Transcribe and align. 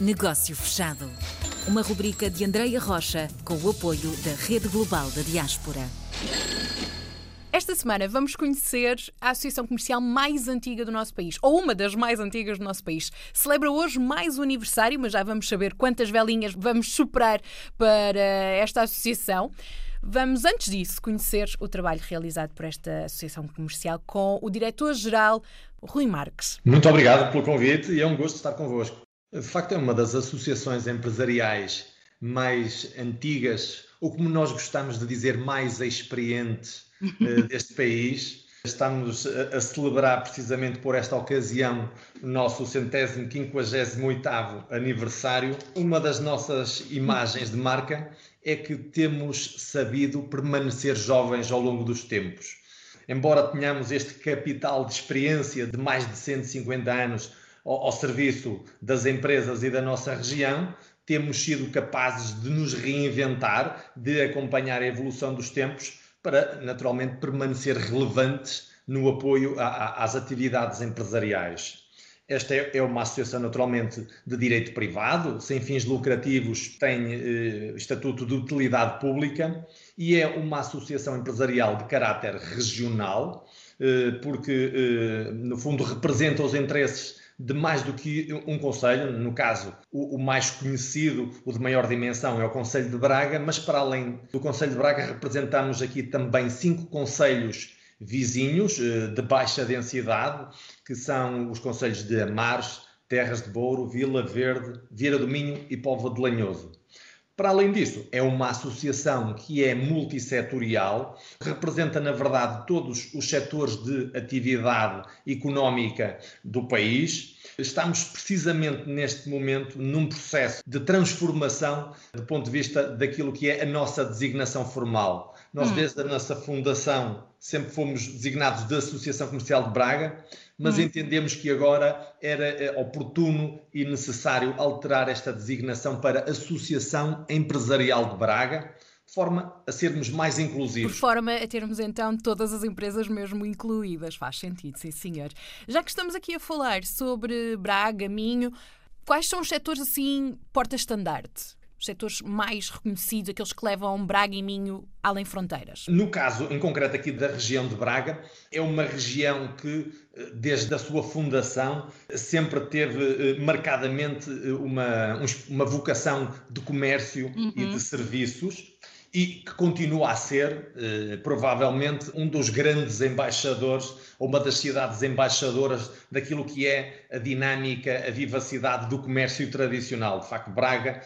Negócio 0.00 0.56
Fechado. 0.56 1.10
Uma 1.68 1.82
rubrica 1.82 2.30
de 2.30 2.42
Andreia 2.42 2.80
Rocha 2.80 3.28
com 3.44 3.52
o 3.52 3.68
apoio 3.68 4.10
da 4.24 4.32
Rede 4.46 4.66
Global 4.66 5.10
da 5.10 5.20
Diaspora. 5.20 5.86
Esta 7.52 7.74
semana 7.74 8.08
vamos 8.08 8.34
conhecer 8.34 8.96
a 9.20 9.28
associação 9.28 9.66
comercial 9.66 10.00
mais 10.00 10.48
antiga 10.48 10.86
do 10.86 10.90
nosso 10.90 11.12
país, 11.12 11.36
ou 11.42 11.60
uma 11.60 11.74
das 11.74 11.94
mais 11.94 12.18
antigas 12.18 12.58
do 12.58 12.64
nosso 12.64 12.82
país. 12.82 13.12
Celebra 13.34 13.70
hoje 13.70 13.98
mais 13.98 14.38
um 14.38 14.42
aniversário, 14.42 14.98
mas 14.98 15.12
já 15.12 15.22
vamos 15.22 15.46
saber 15.46 15.74
quantas 15.74 16.08
velinhas 16.08 16.54
vamos 16.56 16.94
superar 16.94 17.42
para 17.76 18.18
esta 18.18 18.80
associação. 18.80 19.50
Vamos, 20.02 20.46
antes 20.46 20.70
disso, 20.70 21.02
conhecer 21.02 21.50
o 21.60 21.68
trabalho 21.68 22.00
realizado 22.08 22.54
por 22.54 22.64
esta 22.64 23.04
associação 23.04 23.46
comercial 23.46 24.02
com 24.06 24.38
o 24.40 24.48
diretor-geral 24.48 25.42
Rui 25.82 26.06
Marques. 26.06 26.58
Muito 26.64 26.88
obrigado 26.88 27.30
pelo 27.30 27.44
convite 27.44 27.92
e 27.92 28.00
é 28.00 28.06
um 28.06 28.16
gosto 28.16 28.36
estar 28.36 28.54
convosco. 28.54 29.09
De 29.32 29.42
facto, 29.42 29.72
é 29.72 29.76
uma 29.76 29.94
das 29.94 30.16
associações 30.16 30.88
empresariais 30.88 31.86
mais 32.20 32.92
antigas, 32.98 33.84
ou 34.00 34.10
como 34.10 34.28
nós 34.28 34.50
gostamos 34.50 34.98
de 34.98 35.06
dizer, 35.06 35.38
mais 35.38 35.80
experientes 35.80 36.86
uh, 37.00 37.42
deste 37.46 37.74
país. 37.74 38.44
Estamos 38.64 39.28
a, 39.28 39.56
a, 39.56 39.60
celebrar 39.60 40.24
precisamente 40.24 40.80
por 40.80 40.96
esta 40.96 41.14
ocasião 41.14 41.88
o 42.20 42.26
nosso 42.26 42.66
centésimo, 42.66 43.28
quinquagésimo 43.28 44.08
oitavo 44.08 44.64
aniversário. 44.68 45.56
Uma 45.76 46.00
das 46.00 46.18
nossas 46.18 46.84
imagens 46.90 47.50
de 47.50 47.56
marca 47.56 48.10
é 48.44 48.56
que 48.56 48.74
temos 48.74 49.54
sabido 49.58 50.24
permanecer 50.24 50.96
jovens 50.96 51.52
ao 51.52 51.60
longo 51.60 51.84
dos 51.84 52.02
tempos. 52.02 52.58
Embora 53.08 53.46
tenhamos 53.46 53.92
este 53.92 54.14
capital 54.14 54.84
de 54.84 54.94
experiência 54.94 55.68
de 55.68 55.78
mais 55.78 56.06
de 56.08 56.16
150 56.16 56.92
anos 56.92 57.32
ao, 57.70 57.84
ao 57.84 57.92
serviço 57.92 58.60
das 58.82 59.06
empresas 59.06 59.62
e 59.62 59.70
da 59.70 59.80
nossa 59.80 60.14
região, 60.14 60.74
temos 61.06 61.42
sido 61.42 61.70
capazes 61.70 62.40
de 62.42 62.50
nos 62.50 62.74
reinventar, 62.74 63.92
de 63.96 64.20
acompanhar 64.22 64.82
a 64.82 64.86
evolução 64.86 65.34
dos 65.34 65.50
tempos 65.50 66.00
para, 66.22 66.60
naturalmente, 66.62 67.16
permanecer 67.16 67.76
relevantes 67.76 68.70
no 68.86 69.08
apoio 69.08 69.58
a, 69.58 69.66
a, 69.66 70.04
às 70.04 70.16
atividades 70.16 70.80
empresariais. 70.80 71.84
Esta 72.28 72.54
é, 72.54 72.70
é 72.74 72.82
uma 72.82 73.02
associação, 73.02 73.40
naturalmente, 73.40 74.06
de 74.24 74.36
direito 74.36 74.72
privado, 74.72 75.40
sem 75.40 75.60
fins 75.60 75.84
lucrativos, 75.84 76.76
tem 76.78 77.12
eh, 77.12 77.72
estatuto 77.74 78.24
de 78.24 78.34
utilidade 78.34 79.00
pública 79.00 79.66
e 79.98 80.14
é 80.14 80.28
uma 80.28 80.60
associação 80.60 81.16
empresarial 81.18 81.76
de 81.76 81.84
caráter 81.86 82.36
regional, 82.36 83.48
eh, 83.80 84.12
porque, 84.22 84.72
eh, 84.72 85.32
no 85.32 85.56
fundo, 85.56 85.82
representa 85.82 86.44
os 86.44 86.54
interesses 86.54 87.19
de 87.42 87.54
mais 87.54 87.82
do 87.82 87.94
que 87.94 88.28
um 88.46 88.58
conselho, 88.58 89.12
no 89.12 89.32
caso, 89.32 89.74
o, 89.90 90.16
o, 90.16 90.18
mais 90.18 90.50
conhecido, 90.50 91.30
o 91.44 91.52
de 91.52 91.58
maior 91.58 91.86
dimensão, 91.88 92.40
é 92.40 92.44
o 92.44 92.50
Conselho 92.50 92.90
de 92.90 92.98
Braga, 92.98 93.38
mas 93.38 93.58
para 93.58 93.78
além 93.78 94.20
do 94.30 94.38
Conselho 94.38 94.72
de 94.72 94.76
Braga, 94.76 95.06
representamos 95.06 95.80
aqui 95.80 96.02
também 96.02 96.50
cinco 96.50 96.86
conselhos 96.86 97.76
vizinhos 97.98 98.78
eh, 98.78 99.08
de 99.08 99.22
baixa 99.22 99.64
densidade, 99.64 100.54
que 100.84 100.94
são 100.94 101.50
os 101.50 101.58
conselhos 101.58 102.02
de 102.02 102.20
Amares, 102.20 102.82
Terras 103.08 103.42
de 103.42 103.50
Bouro, 103.50 103.88
Vila 103.88 104.22
Verde, 104.26 104.80
Vieira 104.90 105.18
do 105.18 105.26
Minho 105.26 105.64
e 105.70 105.76
Póvoa 105.76 106.14
de 106.14 106.20
Lanhoso. 106.20 106.79
Para 107.40 107.48
além 107.48 107.72
disso, 107.72 108.06
é 108.12 108.20
uma 108.20 108.50
associação 108.50 109.32
que 109.32 109.64
é 109.64 109.74
multissetorial, 109.74 111.18
representa, 111.40 111.98
na 111.98 112.12
verdade, 112.12 112.66
todos 112.66 113.14
os 113.14 113.30
setores 113.30 113.82
de 113.82 114.14
atividade 114.14 115.08
económica 115.26 116.18
do 116.44 116.68
país. 116.68 117.38
Estamos 117.56 118.04
precisamente 118.04 118.86
neste 118.86 119.30
momento 119.30 119.78
num 119.78 120.06
processo 120.06 120.62
de 120.66 120.80
transformação 120.80 121.94
do 122.12 122.24
ponto 122.24 122.44
de 122.44 122.50
vista 122.50 122.90
daquilo 122.90 123.32
que 123.32 123.48
é 123.48 123.62
a 123.62 123.66
nossa 123.66 124.04
designação 124.04 124.62
formal. 124.62 125.34
Nós, 125.54 125.70
hum. 125.70 125.76
desde 125.76 125.98
a 125.98 126.04
nossa 126.04 126.36
fundação, 126.36 127.24
sempre 127.38 127.70
fomos 127.70 128.06
designados 128.06 128.68
de 128.68 128.74
Associação 128.74 129.28
Comercial 129.28 129.62
de 129.62 129.70
Braga, 129.70 130.22
mas 130.60 130.76
hum. 130.76 130.82
entendemos 130.82 131.34
que 131.34 131.48
agora 131.50 132.14
era 132.20 132.44
eh, 132.44 132.78
oportuno 132.78 133.58
e 133.72 133.82
necessário 133.82 134.54
alterar 134.58 135.08
esta 135.08 135.32
designação 135.32 136.00
para 136.02 136.30
Associação 136.30 137.24
Empresarial 137.30 138.10
de 138.10 138.16
Braga, 138.16 138.74
de 139.06 139.14
forma 139.14 139.54
a 139.66 139.72
sermos 139.72 140.10
mais 140.10 140.38
inclusivos. 140.38 140.92
Por 140.92 140.98
forma 140.98 141.34
a 141.34 141.48
termos 141.48 141.80
então 141.80 142.14
todas 142.14 142.52
as 142.52 142.62
empresas 142.62 143.08
mesmo 143.08 143.46
incluídas. 143.46 144.16
Faz 144.16 144.38
sentido, 144.38 144.78
sim, 144.78 144.90
senhor. 144.90 145.30
Já 145.66 145.82
que 145.82 145.88
estamos 145.88 146.14
aqui 146.14 146.34
a 146.34 146.38
falar 146.38 146.84
sobre 146.84 147.56
Braga, 147.56 148.06
Minho, 148.06 148.52
quais 149.06 149.26
são 149.26 149.40
os 149.40 149.48
setores 149.48 149.80
assim 149.80 150.38
porta-estandarte? 150.52 151.58
Os 151.80 151.86
setores 151.86 152.20
mais 152.20 152.68
reconhecidos, 152.68 153.30
aqueles 153.30 153.52
que 153.54 153.64
levam 153.64 154.04
Braga 154.04 154.34
e 154.34 154.42
Minho 154.42 154.86
além 155.02 155.24
fronteiras? 155.24 155.86
No 155.88 156.08
caso, 156.10 156.46
em 156.50 156.58
concreto 156.58 156.94
aqui 156.94 157.10
da 157.10 157.28
região 157.28 157.66
de 157.66 157.74
Braga, 157.74 158.22
é 158.52 158.60
uma 158.60 158.84
região 158.84 159.56
que, 159.56 159.90
eh, 160.14 160.30
desde 160.34 160.72
a 160.74 160.78
sua 160.78 161.02
fundação, 161.02 161.88
sempre 162.14 162.60
teve 162.66 163.32
eh, 163.32 163.40
marcadamente 163.40 164.30
eh, 164.30 164.52
uma, 164.52 165.18
uma 165.48 165.64
vocação 165.64 166.32
de 166.50 166.60
comércio 166.60 167.32
uhum. 167.34 167.52
e 167.56 167.66
de 167.66 167.80
serviços 167.80 168.74
e 169.12 169.26
que 169.26 169.54
continua 169.54 170.10
a 170.10 170.16
ser, 170.16 170.72
eh, 170.76 171.16
provavelmente, 171.16 172.10
um 172.14 172.28
dos 172.28 172.50
grandes 172.50 173.00
embaixadores, 173.00 173.94
ou 174.18 174.28
uma 174.28 174.38
das 174.38 174.58
cidades 174.58 175.02
embaixadoras 175.02 175.90
daquilo 176.12 176.44
que 176.44 176.66
é 176.66 177.06
a 177.10 177.18
dinâmica, 177.18 178.04
a 178.06 178.10
vivacidade 178.10 178.88
do 178.88 179.00
comércio 179.00 179.50
tradicional. 179.50 180.20
De 180.20 180.28
facto, 180.28 180.50
Braga 180.50 181.00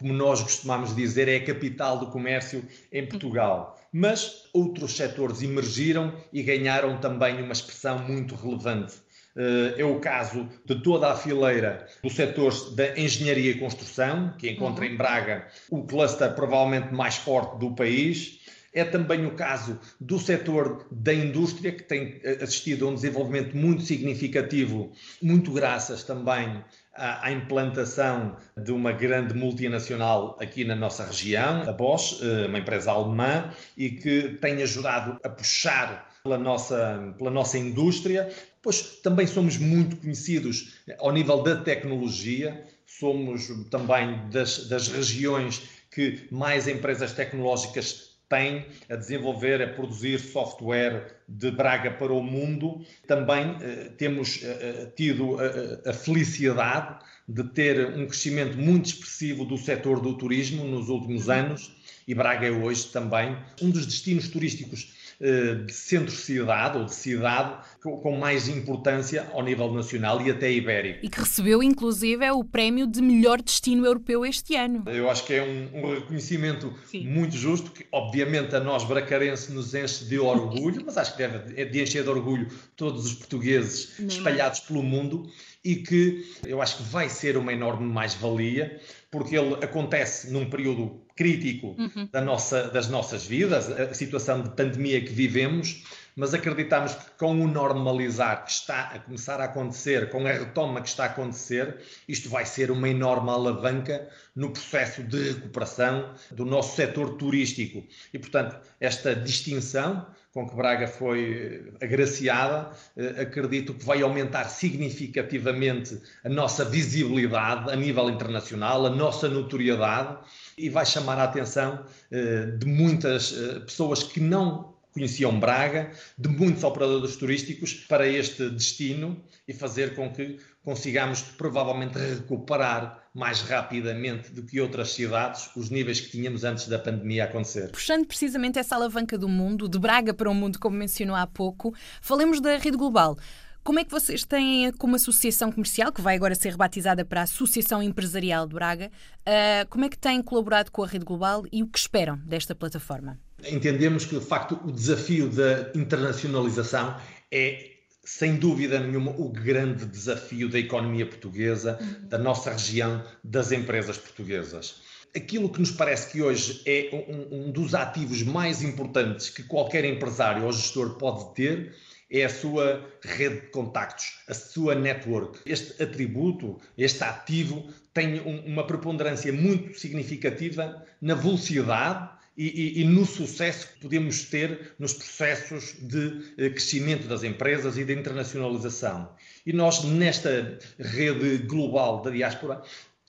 como 0.00 0.14
nós 0.14 0.42
costumamos 0.42 0.96
dizer, 0.96 1.28
é 1.28 1.36
a 1.36 1.44
capital 1.44 1.98
do 1.98 2.06
comércio 2.06 2.64
em 2.90 3.06
Portugal. 3.06 3.78
Mas 3.92 4.44
outros 4.52 4.96
setores 4.96 5.42
emergiram 5.42 6.14
e 6.32 6.42
ganharam 6.42 6.98
também 6.98 7.42
uma 7.42 7.52
expressão 7.52 7.98
muito 7.98 8.34
relevante. 8.34 8.94
Eh, 9.36 9.74
é 9.78 9.84
o 9.84 10.00
caso 10.00 10.48
de 10.64 10.82
toda 10.82 11.10
a 11.10 11.16
fileira 11.16 11.86
do 12.02 12.08
setor 12.08 12.74
da 12.74 12.98
engenharia 12.98 13.50
e 13.50 13.58
construção, 13.58 14.34
que 14.38 14.50
encontra 14.50 14.86
uhum. 14.86 14.92
em 14.92 14.96
Braga 14.96 15.46
o 15.70 15.84
cluster 15.84 16.34
provavelmente 16.34 16.92
mais 16.94 17.16
forte 17.16 17.58
do 17.58 17.74
país. 17.74 18.40
É 18.72 18.84
também 18.84 19.26
o 19.26 19.34
caso 19.34 19.80
do 20.00 20.18
setor 20.18 20.86
da 20.92 21.12
indústria, 21.12 21.72
que 21.72 21.82
tem 21.82 22.20
eh, 22.22 22.38
assistido 22.40 22.86
a 22.86 22.90
um 22.90 22.94
desenvolvimento 22.94 23.56
muito 23.56 23.82
significativo, 23.82 24.92
muito 25.20 25.50
graças 25.52 26.04
também 26.04 26.62
à 26.94 27.32
implantação 27.32 28.36
de 28.56 28.72
uma 28.72 28.92
grande 28.92 29.34
multinacional 29.34 30.36
aqui 30.40 30.64
na 30.64 30.76
nossa 30.76 31.04
região, 31.04 31.62
a 31.62 31.72
Bosch, 31.72 32.20
eh, 32.22 32.46
uma 32.46 32.58
empresa 32.58 32.92
alemã, 32.92 33.52
e 33.76 33.90
que 33.90 34.38
tem 34.40 34.62
ajudado 34.62 35.18
a 35.24 35.28
puxar 35.28 36.08
pela 36.22 36.38
nossa, 36.38 37.14
pela 37.18 37.30
nossa 37.30 37.58
indústria. 37.58 38.28
Pois 38.62 38.82
também 39.02 39.26
somos 39.26 39.56
muito 39.56 39.96
conhecidos 39.96 40.74
ao 40.98 41.10
nível 41.12 41.42
da 41.42 41.56
tecnologia, 41.56 42.62
somos 42.86 43.48
também 43.70 44.28
das, 44.30 44.68
das 44.68 44.88
regiões 44.88 45.62
que 45.90 46.28
mais 46.30 46.68
empresas 46.68 47.12
tecnológicas 47.12 48.09
tem 48.30 48.64
a 48.88 48.94
desenvolver, 48.94 49.60
a 49.60 49.66
produzir 49.66 50.20
software 50.20 51.16
de 51.28 51.50
Braga 51.50 51.90
para 51.90 52.12
o 52.12 52.22
mundo. 52.22 52.80
Também 53.06 53.56
eh, 53.60 53.90
temos 53.98 54.42
eh, 54.42 54.46
eh 54.46 54.86
tido 54.96 55.36
a, 55.38 55.90
a, 55.90 55.92
felicidade 55.92 57.04
de 57.30 57.44
ter 57.44 57.96
um 57.96 58.06
crescimento 58.06 58.58
muito 58.58 58.86
expressivo 58.86 59.44
do 59.44 59.56
setor 59.56 60.00
do 60.00 60.14
turismo 60.14 60.64
nos 60.64 60.88
últimos 60.88 61.28
anos 61.28 61.72
e 62.06 62.14
Braga 62.14 62.46
é 62.46 62.50
hoje 62.50 62.86
também 62.88 63.36
um 63.62 63.70
dos 63.70 63.86
destinos 63.86 64.28
turísticos 64.28 64.92
eh, 65.20 65.54
de 65.66 65.72
centro-cidade 65.72 66.78
ou 66.78 66.86
de 66.86 66.94
cidade 66.94 67.58
com 67.82 68.16
mais 68.16 68.48
importância 68.48 69.28
ao 69.32 69.44
nível 69.44 69.70
nacional 69.72 70.20
e 70.26 70.30
até 70.30 70.50
ibérico. 70.50 71.04
E 71.04 71.10
que 71.10 71.20
recebeu, 71.20 71.62
inclusive, 71.62 72.24
é 72.24 72.32
o 72.32 72.42
prémio 72.42 72.86
de 72.86 73.02
melhor 73.02 73.40
destino 73.42 73.84
europeu 73.84 74.24
este 74.24 74.56
ano. 74.56 74.82
Eu 74.86 75.10
acho 75.10 75.26
que 75.26 75.34
é 75.34 75.42
um, 75.42 75.68
um 75.78 75.94
reconhecimento 75.94 76.72
Sim. 76.86 77.06
muito 77.06 77.36
justo, 77.36 77.70
que 77.70 77.86
obviamente 77.92 78.56
a 78.56 78.60
nós 78.60 78.82
bracarense 78.82 79.52
nos 79.52 79.74
enche 79.74 80.06
de 80.06 80.18
orgulho, 80.18 80.82
mas 80.86 80.96
acho 80.96 81.12
que 81.12 81.18
deve 81.18 81.66
de 81.66 81.82
encher 81.82 82.02
de 82.02 82.08
orgulho 82.08 82.48
todos 82.74 83.04
os 83.04 83.12
portugueses 83.12 83.98
Não. 83.98 84.08
espalhados 84.08 84.60
pelo 84.60 84.82
mundo 84.82 85.30
e 85.64 85.76
que 85.76 86.24
eu 86.46 86.62
acho 86.62 86.78
que 86.78 86.82
vai 86.84 87.08
ser 87.08 87.36
uma 87.36 87.52
enorme 87.52 87.86
mais-valia, 87.86 88.80
porque 89.10 89.36
ele 89.36 89.54
acontece 89.62 90.30
num 90.30 90.48
período 90.48 91.00
crítico 91.14 91.76
uhum. 91.78 92.08
da 92.10 92.20
nossa, 92.20 92.68
das 92.68 92.88
nossas 92.88 93.26
vidas, 93.26 93.70
a 93.70 93.92
situação 93.92 94.42
de 94.42 94.50
pandemia 94.50 95.00
que 95.02 95.12
vivemos, 95.12 95.84
mas 96.16 96.34
acreditamos 96.34 96.94
que 96.94 97.10
com 97.18 97.40
o 97.40 97.46
normalizar 97.46 98.44
que 98.44 98.50
está 98.50 98.90
a 98.94 98.98
começar 98.98 99.40
a 99.40 99.44
acontecer, 99.44 100.10
com 100.10 100.26
a 100.26 100.32
retoma 100.32 100.80
que 100.80 100.88
está 100.88 101.04
a 101.04 101.06
acontecer, 101.06 101.78
isto 102.08 102.28
vai 102.28 102.44
ser 102.44 102.70
uma 102.70 102.88
enorme 102.88 103.30
alavanca 103.30 104.08
no 104.34 104.50
processo 104.50 105.02
de 105.02 105.32
recuperação 105.32 106.14
do 106.30 106.44
nosso 106.44 106.76
setor 106.76 107.16
turístico. 107.16 107.84
E, 108.12 108.18
portanto, 108.18 108.58
esta 108.80 109.14
distinção 109.14 110.06
com 110.32 110.48
que 110.48 110.54
Braga 110.54 110.86
foi 110.86 111.72
agraciada, 111.82 112.70
eh, 112.96 113.22
acredito 113.22 113.74
que 113.74 113.84
vai 113.84 114.00
aumentar 114.00 114.44
significativamente 114.44 116.00
a 116.24 116.28
nossa 116.28 116.64
visibilidade 116.64 117.70
a 117.70 117.74
nível 117.74 118.08
internacional, 118.08 118.86
a 118.86 118.90
nossa 118.90 119.28
notoriedade 119.28 120.18
e 120.56 120.68
vai 120.68 120.86
chamar 120.86 121.18
a 121.18 121.24
atenção 121.24 121.84
eh, 122.12 122.46
de 122.58 122.66
muitas 122.66 123.32
eh, 123.32 123.60
pessoas 123.60 124.04
que 124.04 124.20
não 124.20 124.74
conheciam 124.92 125.38
Braga, 125.38 125.92
de 126.18 126.28
muitos 126.28 126.64
operadores 126.64 127.16
turísticos 127.16 127.74
para 127.74 128.06
este 128.06 128.50
destino 128.50 129.22
e 129.46 129.52
fazer 129.52 129.94
com 129.94 130.12
que 130.12 130.38
consigamos 130.62 131.22
provavelmente 131.22 131.98
recuperar 131.98 133.02
mais 133.14 133.40
rapidamente 133.40 134.30
do 134.30 134.42
que 134.42 134.60
outras 134.60 134.92
cidades 134.92 135.50
os 135.56 135.70
níveis 135.70 136.00
que 136.00 136.10
tínhamos 136.10 136.44
antes 136.44 136.68
da 136.68 136.78
pandemia 136.78 137.24
acontecer. 137.24 137.70
Puxando 137.70 138.06
precisamente 138.06 138.58
essa 138.58 138.76
alavanca 138.76 139.16
do 139.16 139.28
mundo, 139.28 139.68
de 139.68 139.78
Braga 139.78 140.14
para 140.14 140.30
o 140.30 140.34
mundo, 140.34 140.58
como 140.58 140.76
mencionou 140.76 141.16
há 141.16 141.26
pouco, 141.26 141.74
falemos 142.00 142.40
da 142.40 142.56
rede 142.56 142.76
global. 142.76 143.16
Como 143.62 143.78
é 143.78 143.84
que 143.84 143.90
vocês 143.90 144.24
têm, 144.24 144.72
como 144.72 144.96
associação 144.96 145.52
comercial, 145.52 145.92
que 145.92 146.00
vai 146.00 146.16
agora 146.16 146.34
ser 146.34 146.50
rebatizada 146.50 147.04
para 147.04 147.20
a 147.20 147.24
Associação 147.24 147.82
Empresarial 147.82 148.46
de 148.46 148.54
Braga, 148.54 148.90
uh, 149.20 149.68
como 149.68 149.84
é 149.84 149.88
que 149.88 149.98
têm 149.98 150.22
colaborado 150.22 150.72
com 150.72 150.82
a 150.82 150.86
Rede 150.86 151.04
Global 151.04 151.44
e 151.52 151.62
o 151.62 151.66
que 151.66 151.78
esperam 151.78 152.16
desta 152.24 152.54
plataforma? 152.54 153.18
Entendemos 153.48 154.04
que, 154.04 154.18
de 154.18 154.24
facto, 154.24 154.58
o 154.64 154.72
desafio 154.72 155.28
da 155.28 155.70
internacionalização 155.74 156.96
é 157.30 157.70
sem 158.04 158.36
dúvida 158.36 158.80
nenhuma, 158.80 159.12
o 159.12 159.28
grande 159.28 159.84
desafio 159.84 160.48
da 160.48 160.58
economia 160.58 161.06
portuguesa, 161.06 161.78
uhum. 161.80 162.08
da 162.08 162.18
nossa 162.18 162.50
região, 162.50 163.04
das 163.22 163.52
empresas 163.52 163.98
portuguesas. 163.98 164.82
Aquilo 165.14 165.48
que 165.48 165.60
nos 165.60 165.70
parece 165.70 166.10
que 166.10 166.22
hoje 166.22 166.62
é 166.66 166.90
um, 166.92 167.48
um, 167.48 167.50
dos 167.52 167.74
ativos 167.74 168.22
mais 168.22 168.62
importantes 168.62 169.28
que 169.28 169.42
qualquer 169.42 169.84
empresário 169.84 170.44
ou 170.44 170.52
gestor 170.52 170.96
pode 170.96 171.34
ter 171.34 171.74
é 172.10 172.24
a 172.24 172.28
sua 172.28 172.84
rede 173.02 173.42
de 173.42 173.46
contactos, 173.48 174.20
a 174.28 174.34
sua 174.34 174.74
network. 174.74 175.38
Este 175.46 175.80
atributo, 175.80 176.60
este 176.76 177.04
ativo, 177.04 177.68
tem 177.92 178.20
um, 178.20 178.40
uma 178.46 178.66
preponderância 178.66 179.32
muito 179.32 179.78
significativa 179.78 180.84
na 181.00 181.14
velocidade 181.14 182.19
e, 182.40 182.78
e, 182.78 182.80
e, 182.80 182.84
no 182.84 183.04
sucesso 183.04 183.68
que 183.68 183.80
podemos 183.80 184.24
ter 184.24 184.72
nos 184.78 184.94
processos 184.94 185.74
de 185.78 186.32
eh, 186.38 186.48
crescimento 186.48 187.06
das 187.06 187.22
empresas 187.22 187.76
e 187.76 187.84
de 187.84 187.92
internacionalização. 187.92 189.14
E 189.44 189.52
nós, 189.52 189.84
nesta 189.84 190.58
rede 190.78 191.36
global 191.44 192.00
da 192.00 192.08
diáspora, 192.08 192.62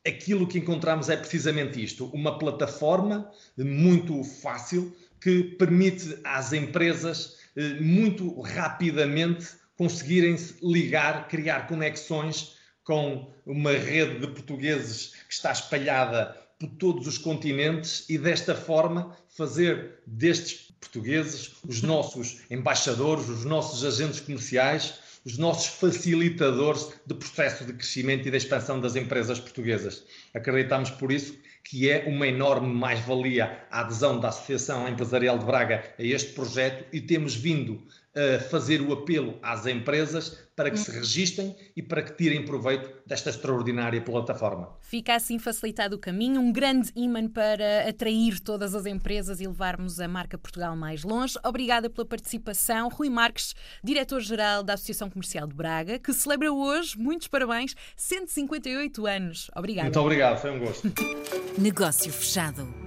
aquilo 0.06 0.46
que 0.46 0.60
encontramos 0.60 1.08
é 1.08 1.16
precisamente 1.16 1.82
isto: 1.82 2.08
uma 2.08 2.38
plataforma 2.38 3.32
muito 3.58 4.22
fácil 4.22 4.94
que 5.22 5.44
permite 5.44 6.18
às 6.26 6.52
empresas 6.52 7.38
eh, 7.56 7.80
muito 7.80 8.42
rapidamente 8.42 9.48
conseguirem 9.78 10.36
se 10.36 10.56
ligar, 10.62 11.30
criar 11.30 11.68
conexões 11.68 12.58
com 12.84 13.32
uma 13.46 13.72
rede 13.72 14.20
de 14.20 14.28
portugueses 14.28 15.14
que 15.26 15.34
está 15.34 15.54
espalhada 15.54 16.36
por 16.62 16.70
todos 16.78 17.08
os 17.08 17.18
continentes 17.18 18.08
e 18.08 18.20
desta 18.20 18.54
forma 18.54 19.18
fazer 19.30 20.00
destes 20.06 20.72
portugueses 20.80 21.54
os 21.68 21.82
nossos 21.84 22.42
embaixadores, 22.52 23.28
os 23.28 23.44
nossos 23.44 23.84
agentes 23.84 24.20
comerciais, 24.20 25.00
os 25.26 25.40
nossos 25.40 25.68
facilitadores 25.80 26.90
de 27.06 27.16
processo 27.16 27.66
de 27.66 27.74
crescimento 27.74 28.28
e 28.28 28.32
de 28.32 28.38
expansão 28.38 28.80
das 28.80 28.96
empresas 28.96 29.40
portuguesas. 29.40 30.04
Acreditamos 30.36 30.92
por 30.92 31.12
isso 31.12 31.36
que 31.64 31.90
é 31.90 32.06
uma 32.08 32.28
enorme 32.28 32.74
mais-valia 32.74 33.66
a 33.72 33.82
adesão 33.82 34.20
da 34.20 34.30
Associação 34.30 34.88
Empresarial 34.88 35.38
de 35.38 35.46
Braga 35.46 35.84
a 35.98 36.04
este 36.04 36.34
projeto 36.34 36.86
e 36.92 37.02
temos 37.02 37.36
vindo 37.36 37.82
fazer 38.50 38.82
o 38.82 38.92
apelo 38.92 39.40
às 39.42 39.66
empresas 39.66 40.38
para 40.56 40.70
que 40.70 40.78
se 40.78 40.92
registrem 40.92 41.56
e 41.76 41.82
para 41.82 42.04
que 42.04 42.14
tirem 42.14 42.46
proveito 42.46 42.92
desta 43.08 43.30
extraordinária 43.30 44.02
plataforma. 44.02 44.78
Fica 44.82 45.16
assim 45.16 45.40
facilitado 45.40 45.96
o 45.96 46.00
caminho, 46.00 46.42
um 46.42 46.52
grande 46.52 46.92
imã 46.96 47.28
para 47.28 47.88
atrair 47.90 48.40
todas 48.40 48.76
as 48.76 48.86
empresas 48.86 49.40
e 49.40 49.48
levarmos 49.48 50.00
a 50.00 50.08
marca 50.08 50.38
Portugal 50.38 50.76
mais 50.76 51.04
longe. 51.04 51.36
Obrigada 51.44 51.90
pela 51.90 52.06
participação. 52.06 52.90
Rui 52.90 53.10
Marques, 53.10 53.56
diretor-geral 53.84 54.62
da 54.62 54.74
Associação 54.74 55.10
Comercial 55.10 55.48
de 55.48 55.56
Braga, 55.56 55.98
que 55.98 56.14
celebra 56.14 56.52
hoje, 56.52 56.98
muitos 56.98 57.28
parabéns, 57.28 57.74
158 57.96 59.08
anos. 59.08 59.50
Obrigada. 59.56 59.86
Muito 59.86 60.00
obrigado, 60.00 60.40
foi 60.40 60.52
um 60.52 60.60
gosto. 60.60 60.92
Negócio 61.58 62.12
fechado. 62.12 62.81